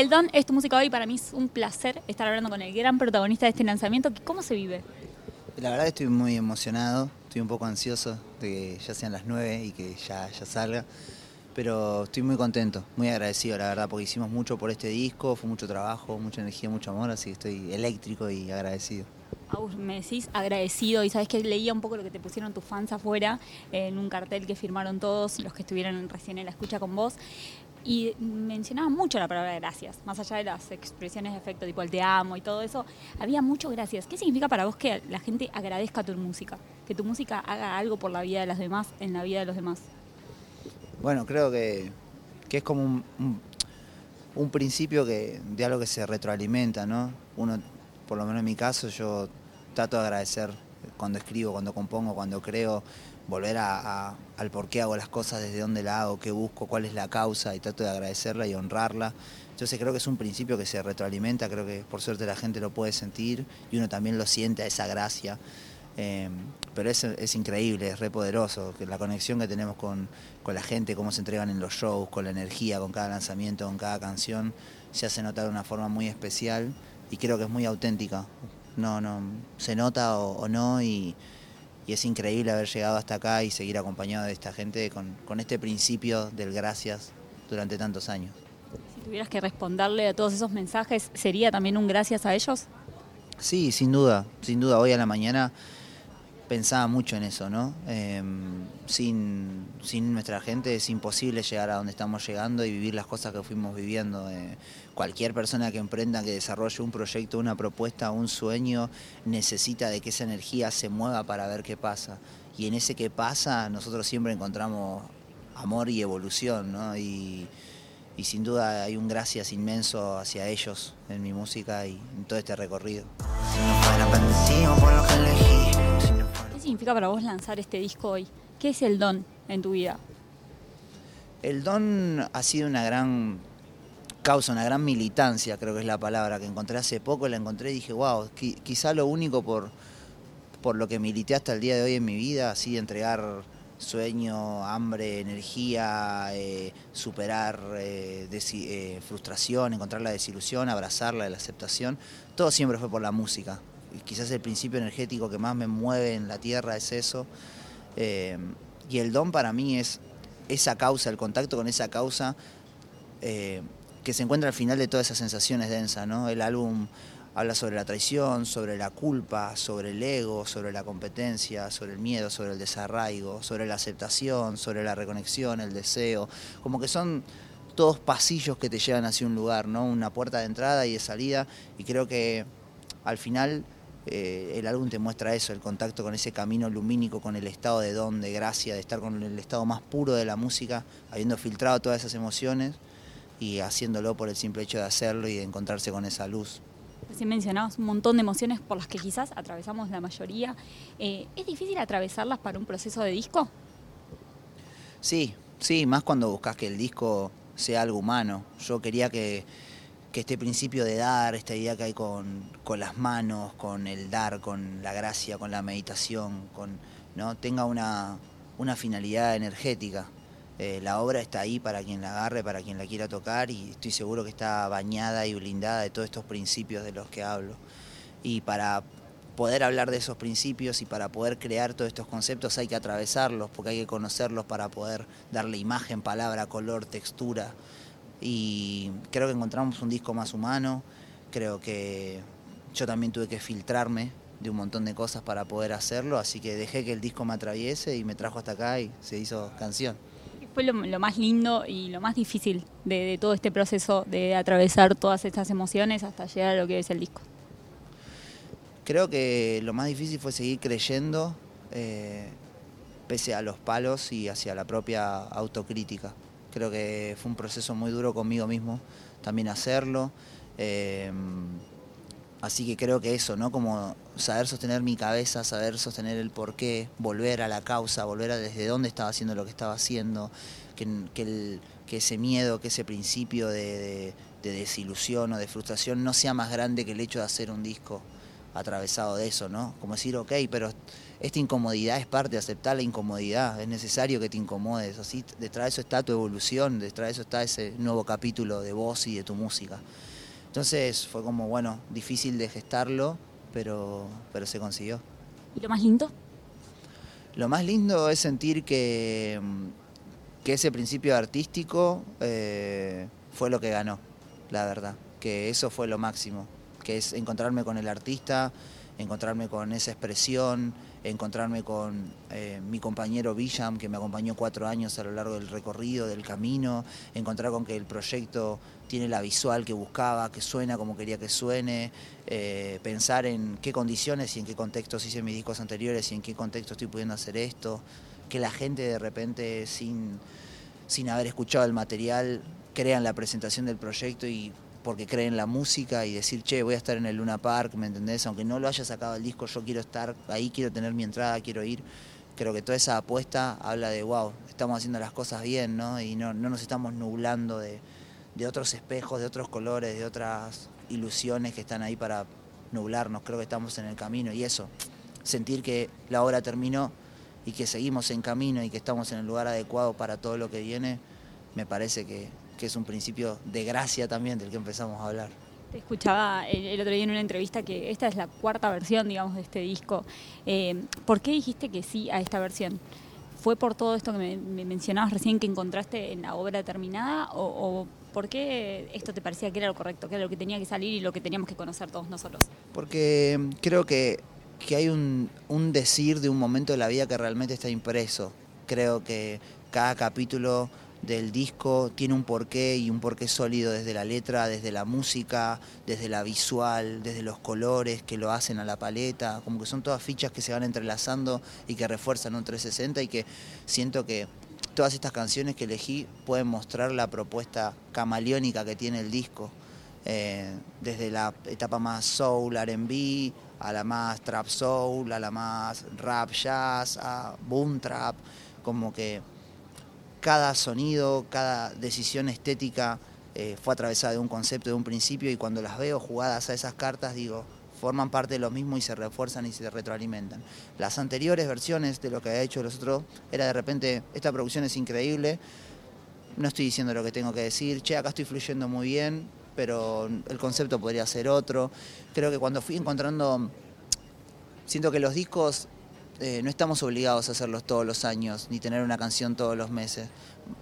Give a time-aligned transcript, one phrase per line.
[0.00, 2.72] El Don es tu música hoy, para mí es un placer estar hablando con el
[2.72, 4.10] gran protagonista de este lanzamiento.
[4.24, 4.80] ¿Cómo se vive?
[5.58, 9.62] La verdad estoy muy emocionado, estoy un poco ansioso de que ya sean las 9
[9.62, 10.86] y que ya, ya salga,
[11.54, 15.50] pero estoy muy contento, muy agradecido la verdad, porque hicimos mucho por este disco, fue
[15.50, 19.04] mucho trabajo, mucha energía, mucho amor, así que estoy eléctrico y agradecido.
[19.50, 22.64] Agus, me decís agradecido y sabes que leía un poco lo que te pusieron tus
[22.64, 23.38] fans afuera
[23.70, 27.16] en un cartel que firmaron todos los que estuvieron recién en la escucha con vos
[27.84, 31.90] y mencionaban mucho la palabra gracias, más allá de las expresiones de efecto tipo el
[31.90, 32.84] te amo y todo eso,
[33.18, 34.06] había mucho gracias.
[34.06, 36.58] ¿Qué significa para vos que la gente agradezca tu música?
[36.86, 39.46] Que tu música haga algo por la vida de los demás, en la vida de
[39.46, 39.80] los demás.
[41.02, 41.90] Bueno, creo que,
[42.50, 43.04] es como un,
[44.34, 47.12] un, principio que, de algo que se retroalimenta, ¿no?
[47.36, 47.58] Uno,
[48.06, 49.28] por lo menos en mi caso, yo
[49.74, 50.50] trato de agradecer
[50.96, 52.82] cuando escribo, cuando compongo, cuando creo,
[53.28, 56.84] volver a, al por qué hago las cosas, desde dónde la hago, qué busco, cuál
[56.84, 59.14] es la causa y trato de agradecerla y honrarla.
[59.50, 62.60] Entonces creo que es un principio que se retroalimenta, creo que por suerte la gente
[62.60, 65.38] lo puede sentir y uno también lo siente a esa gracia.
[65.96, 66.32] Em,
[66.74, 70.08] pero es, es, increíble, es re poderoso, la conexión que tenemos con,
[70.42, 73.66] con, la gente, cómo se entregan en los shows, con la energía, con cada lanzamiento,
[73.66, 74.54] con cada canción,
[74.92, 76.72] se hace notar de una forma muy especial
[77.10, 78.26] y creo que es muy auténtica.
[78.76, 79.20] No, no,
[79.58, 81.14] se nota o no y,
[81.86, 85.58] y es increíble haber llegado hasta acá y seguir acompañado de esta gente con, este
[85.58, 87.12] principio del gracias
[87.48, 88.32] durante tantos años.
[88.94, 92.66] Si tuvieras que responderle a todos esos mensajes, ¿sería también un gracias a ellos?
[93.38, 94.78] Sí, sin duda, sin duda.
[94.78, 95.52] Hoy a la mañana
[96.48, 97.74] pensaba mucho en eso, ¿no?
[97.88, 99.66] Em, sin,
[100.12, 103.74] nuestra gente es imposible llegar a donde estamos llegando y vivir las cosas que fuimos
[103.74, 104.30] viviendo.
[104.30, 104.56] Eh,
[104.94, 108.90] cualquier persona que emprenda, que desarrolle un proyecto, una propuesta, un sueño,
[109.24, 112.18] necesita de que esa energía se mueva para ver qué pasa.
[112.58, 115.04] Y en ese que pasa nosotros siempre encontramos
[115.54, 116.96] amor y evolución, ¿no?
[116.96, 117.46] Y,
[118.16, 122.38] y sin duda hay un gracias inmenso hacia ellos en mi música y en todo
[122.38, 123.04] este recorrido
[126.70, 128.26] significa para vos lanzar este disco hoy?
[128.60, 129.98] ¿Qué es el don en tu vida?
[131.42, 133.38] El don ha sido una gran
[134.22, 137.70] causa, una gran militancia, creo que es la palabra que encontré hace poco, la encontré
[137.70, 139.70] y dije, wow, quizá lo único por,
[140.60, 143.44] por lo que milité hasta el día de hoy en mi vida, así entregar
[143.78, 151.96] sueño, hambre, energía, eh, superar eh, eh, frustración, encontrar la desilusión, abrazarla, la aceptación,
[152.36, 153.58] todo siempre fue por la música
[154.04, 157.26] quizás el principio energético que más me mueve en la tierra es eso.
[157.96, 158.38] Eh,
[158.88, 160.00] y el don para mí es
[160.48, 162.36] esa causa, el contacto con esa causa
[163.20, 163.62] eh,
[164.02, 166.06] que se encuentra al final de todas esas sensaciones densas.
[166.06, 166.28] ¿no?
[166.28, 166.88] El álbum
[167.34, 171.98] habla sobre la traición, sobre la culpa, sobre el ego, sobre la competencia, sobre el
[171.98, 176.28] miedo, sobre el desarraigo, sobre la aceptación, sobre la reconexión, el deseo.
[176.62, 177.22] Como que son
[177.76, 179.84] todos pasillos que te llevan hacia un lugar, ¿no?
[179.84, 181.46] Una puerta de entrada y de salida.
[181.78, 182.44] Y creo que
[183.04, 183.64] al final
[184.10, 187.78] eh, el álbum te muestra eso, el contacto con ese camino lumínico, con el estado
[187.78, 191.36] de don, de gracia, de estar con el estado más puro de la música, habiendo
[191.36, 192.74] filtrado todas esas emociones
[193.38, 196.60] y haciéndolo por el simple hecho de hacerlo y de encontrarse con esa luz.
[197.08, 200.56] Recién mencionabas un montón de emociones por las que quizás atravesamos la mayoría.
[200.98, 203.48] Eh, ¿Es difícil atravesarlas para un proceso de disco?
[205.00, 208.44] Sí, sí, más cuando buscas que el disco sea algo humano.
[208.60, 209.44] Yo quería que
[210.12, 212.42] que este principio de dar, esta idea que hay con,
[212.76, 216.78] las manos, con el dar, con la gracia, con la meditación, con,
[217.14, 217.36] ¿no?
[217.36, 218.18] tenga una,
[218.76, 220.06] finalidad energética.
[220.58, 223.70] Eh, la obra está ahí para quien la agarre, para quien la quiera tocar y
[223.70, 227.54] estoy seguro que está bañada y blindada de todos estos principios de los que hablo.
[228.22, 228.82] Y para
[229.36, 233.48] poder hablar de esos principios y para poder crear todos estos conceptos hay que atravesarlos,
[233.50, 237.54] porque hay que conocerlos para poder darle imagen, palabra, color, textura
[238.20, 240.82] y creo que encontramos un disco más humano,
[241.30, 242.20] creo que
[242.74, 246.54] yo también tuve que filtrarme de un montón de cosas para poder hacerlo, así que
[246.54, 249.96] dejé que el disco me atraviese y me trajo hasta acá y se hizo canción.
[250.40, 254.94] ¿Qué fue lo, más lindo y lo más difícil de, todo este proceso de atravesar
[254.94, 257.20] todas estas emociones hasta llegar a lo que es el disco?
[258.84, 261.36] Creo que lo más difícil fue seguir creyendo
[261.70, 262.30] eh,
[263.06, 266.14] pese a los palos y hacia la propia autocrítica.
[266.52, 268.80] Creo que fue un proceso muy duro conmigo mismo
[269.22, 270.10] también hacerlo.
[270.58, 271.12] Eh,
[272.40, 273.50] así que creo que eso, ¿no?
[273.50, 278.36] Como saber sostener mi cabeza, saber sostener el porqué, volver a la causa, volver a
[278.36, 280.30] desde dónde estaba haciendo lo que estaba haciendo,
[280.74, 281.60] que,
[281.90, 286.92] ese miedo, que ese principio de, desilusión o de frustración no sea más grande que
[286.92, 288.00] el hecho de hacer un disco
[288.54, 289.74] atravesado de eso, ¿no?
[289.80, 290.72] Como decir, ok, pero
[291.20, 295.66] esta incomodidad es parte de aceptar la incomodidad, es necesario que te incomodes, así detrás
[295.66, 299.16] de eso está tu evolución, detrás de eso está ese nuevo capítulo de vos y
[299.16, 299.80] de tu música.
[300.46, 303.18] Entonces fue como, bueno, difícil de gestarlo,
[303.52, 305.00] pero, pero se consiguió.
[305.54, 306.10] ¿Y lo más lindo?
[307.34, 309.40] Lo más lindo es sentir que,
[310.42, 313.98] que ese principio artístico eh, fue lo que ganó,
[314.50, 316.46] la verdad, que eso fue lo máximo,
[316.82, 318.52] que es encontrarme con el artista,
[319.00, 324.98] encontrarme con esa expresión, encontrarme con eh, mi compañero Villam, que me acompañó cuatro años
[324.98, 328.58] a lo largo del recorrido, del camino, encontrar con que el proyecto
[328.88, 331.92] tiene la visual que buscaba, que suena como quería que suene,
[332.26, 336.22] eh, pensar en qué condiciones y en qué contextos hice mis discos anteriores y en
[336.22, 337.80] qué contexto estoy pudiendo hacer esto,
[338.28, 340.18] que la gente de repente sin,
[340.86, 342.42] sin haber escuchado el material
[342.74, 344.52] crea en la presentación del proyecto y
[344.82, 347.86] porque creen la música y decir, che, voy a estar en el Luna Park, ¿me
[347.86, 348.26] entendés?
[348.26, 351.40] Aunque no lo haya sacado el disco, yo quiero estar ahí, quiero tener mi entrada,
[351.40, 351.82] quiero ir.
[352.36, 356.00] Creo que toda esa apuesta habla de, wow, estamos haciendo las cosas bien, ¿no?
[356.00, 357.80] Y no, nos estamos nublando de,
[358.34, 362.24] de otros espejos, de otros colores, de otras ilusiones que están ahí para
[362.72, 363.22] nublarnos.
[363.22, 364.68] Creo que estamos en el camino y eso,
[365.22, 366.92] sentir que la obra terminó
[367.44, 370.50] y que seguimos en camino y que estamos en el lugar adecuado para todo lo
[370.50, 370.98] que viene,
[371.54, 372.30] me parece que,
[372.60, 375.30] que es un principio de gracia también del que empezamos a hablar.
[375.72, 379.34] Te escuchaba el, otro día en una entrevista que esta es la cuarta versión, digamos,
[379.34, 380.04] de este disco.
[380.44, 382.78] Eh, ¿Por qué dijiste que sí a esta versión?
[383.40, 387.86] ¿Fue por todo esto que me, mencionabas recién que encontraste en la obra terminada o,
[388.12, 390.66] por qué esto te parecía que era lo correcto, que era lo que tenía que
[390.66, 392.42] salir y lo que teníamos que conocer todos nosotros?
[392.74, 394.20] Porque creo que,
[394.58, 398.32] que hay un, un decir de un momento de la vida que realmente está impreso.
[398.66, 399.40] Creo que
[399.70, 400.68] cada capítulo
[401.02, 405.60] del disco tiene un porqué y un porqué sólido desde la letra, desde la música,
[405.86, 409.82] desde la visual, desde los colores que lo hacen a la paleta, como que son
[409.82, 413.24] todas fichas que se van entrelazando y que refuerzan un 360 y que
[413.64, 414.28] siento que
[414.74, 419.50] todas estas canciones que elegí pueden mostrar la propuesta camaleónica que tiene el disco,
[420.04, 425.84] eh, desde la etapa más soul, RB, a la más trap soul, a la más
[425.96, 428.16] rap jazz, a boom trap,
[428.62, 429.20] como que
[430.20, 432.98] cada sonido, cada decisión estética
[433.34, 436.54] eh, fue atravesada de un concepto, de un principio, y cuando las veo jugadas a
[436.54, 437.44] esas cartas, digo,
[437.80, 440.42] forman parte de lo mismo y se refuerzan y se retroalimentan.
[440.78, 444.64] Las anteriores versiones de lo que había hecho los otros era de repente, esta producción
[444.64, 445.38] es increíble,
[446.36, 450.06] no estoy diciendo lo que tengo que decir, che, acá estoy fluyendo muy bien, pero
[450.28, 451.70] el concepto podría ser otro.
[452.14, 453.50] Creo que cuando fui encontrando,
[454.66, 455.68] siento que los discos
[456.22, 459.70] eh, no estamos obligados a hacerlos todos los años, ni tener una canción todos los
[459.70, 460.10] meses,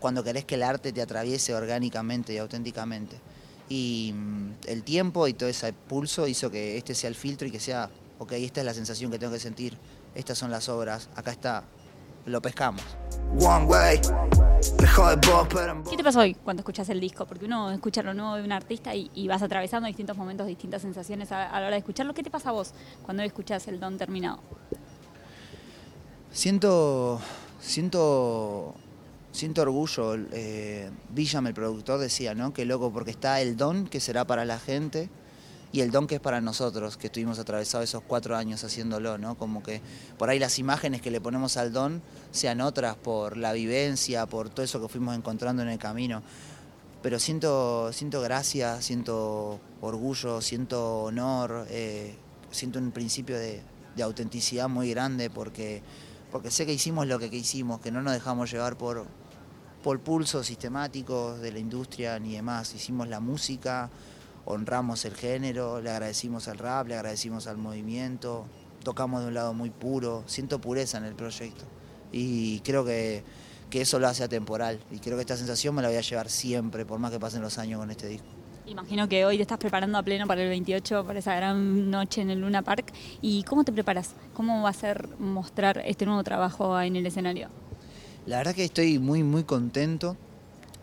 [0.00, 3.16] cuando querés que el arte te atraviese orgánicamente y auténticamente.
[3.70, 7.50] Y mm, el tiempo y todo ese pulso hizo que este sea el filtro y
[7.50, 7.88] que sea,
[8.18, 9.78] ok, esta es la sensación que tengo que sentir,
[10.14, 11.64] estas son las obras, acá está,
[12.26, 12.82] lo pescamos.
[15.88, 17.26] ¿Qué te pasó hoy cuando escuchas el disco?
[17.26, 21.32] Porque uno escucha lo nuevo de un artista y, vas atravesando distintos momentos, distintas sensaciones
[21.32, 22.12] a, a, la hora de escucharlo.
[22.12, 24.40] ¿Qué te pasa a vos cuando escuchas el don terminado?
[26.36, 27.18] Siento,
[27.62, 28.74] siento,
[29.32, 30.16] siento orgullo.
[30.32, 32.52] Eh, el productor, decía, ¿no?
[32.52, 35.08] Que loco, porque está el don que será para la gente
[35.72, 39.38] y el don que es para nosotros, que estuvimos atravesados esos cuatro años haciéndolo, ¿no?
[39.38, 39.80] Como que
[40.18, 42.02] por ahí las imágenes que le ponemos al don
[42.32, 46.22] sean otras por la vivencia, por todo eso que fuimos encontrando en el camino.
[47.02, 52.14] Pero siento, siento gracia, siento orgullo, siento honor, eh,
[52.50, 53.62] siento un principio de,
[53.96, 55.82] de autenticidad muy grande porque
[56.36, 59.06] porque sé que hicimos lo que, hicimos, que no nos dejamos llevar por,
[59.82, 62.74] por pulsos sistemáticos de la industria ni demás.
[62.74, 63.88] Hicimos la música,
[64.44, 68.44] honramos el género, le agradecimos al rap, le agradecimos al movimiento,
[68.84, 71.64] tocamos de un lado muy puro, siento pureza en el proyecto
[72.12, 73.24] y creo que,
[73.70, 76.28] que eso lo hace atemporal y creo que esta sensación me la voy a llevar
[76.28, 78.35] siempre, por más que pasen los años con este disco.
[78.66, 82.20] Imagino que hoy te estás preparando a pleno para el 28, para esa gran noche
[82.20, 82.92] en el Luna Park.
[83.22, 84.14] ¿Y cómo te preparas?
[84.34, 87.48] ¿Cómo va a ser mostrar este nuevo trabajo en el escenario?
[88.26, 90.16] La verdad que estoy muy, muy contento.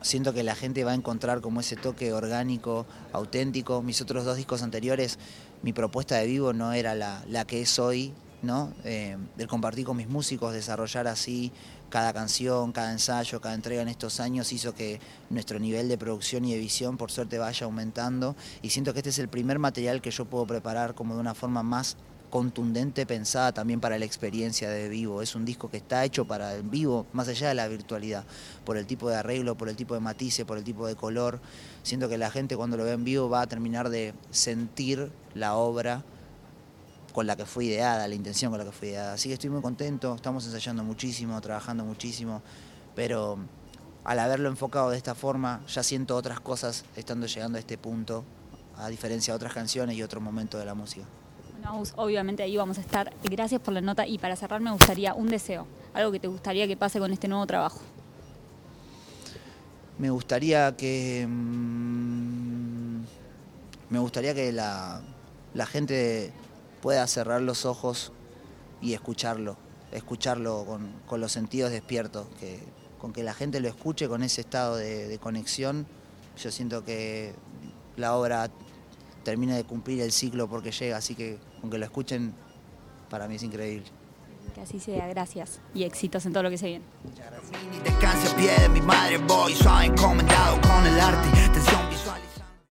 [0.00, 3.82] Siento que la gente va a encontrar como ese toque orgánico, auténtico.
[3.82, 5.18] Mis otros dos discos anteriores,
[5.62, 8.72] mi propuesta de vivo no era la, la que es hoy, ¿no?
[8.84, 9.16] Eh,
[9.48, 11.52] compartir con mis músicos, desarrollar así
[11.88, 16.44] cada canción, cada ensayo, cada entrega en estos años hizo que nuestro nivel de producción
[16.44, 20.00] y de visión por suerte vaya aumentando y siento que este es el primer material
[20.00, 21.96] que yo puedo preparar como de una forma más
[22.32, 25.20] contundente pensada también para la experiencia de vivo.
[25.20, 28.24] Es un disco que está hecho para el vivo, más allá de la virtualidad,
[28.64, 31.40] por el tipo de arreglo, por el tipo de matices, por el tipo de color.
[31.82, 35.56] Siento que la gente cuando lo ve en vivo va a terminar de sentir la
[35.56, 36.04] obra
[37.12, 39.14] con la que fue ideada, la intención con la que fue ideada.
[39.14, 42.42] Así que estoy muy contento, estamos ensayando muchísimo, trabajando muchísimo,
[42.94, 43.38] pero
[44.04, 48.24] al haberlo enfocado de esta forma, ya siento otras cosas estando llegando a este punto,
[48.76, 51.04] a diferencia de otras canciones y otros momentos de la música.
[51.52, 53.12] Bueno, obviamente ahí vamos a estar.
[53.22, 56.66] Gracias por la nota y para cerrar me gustaría un deseo, algo que te gustaría
[56.66, 57.80] que pase con este nuevo trabajo.
[59.98, 61.26] Me gustaría que...
[61.28, 63.02] Mm,
[63.90, 65.02] me gustaría que la,
[65.54, 66.32] la gente
[66.82, 68.12] pueda cerrar los ojos
[68.82, 69.56] y escucharlo,
[69.92, 70.66] escucharlo
[71.06, 72.60] con, los sentidos despiertos, que,
[72.98, 75.86] con que la gente lo escuche con ese estado de, conexión,
[76.36, 77.34] yo siento que
[77.96, 78.50] la obra
[79.22, 82.34] termina de cumplir el ciclo porque llega, así que con que lo escuchen,
[83.08, 83.86] para mí es increíble.
[84.54, 86.84] Que así sea, gracias y éxitos en todo lo que se viene.
[87.04, 87.52] Muchas gracias.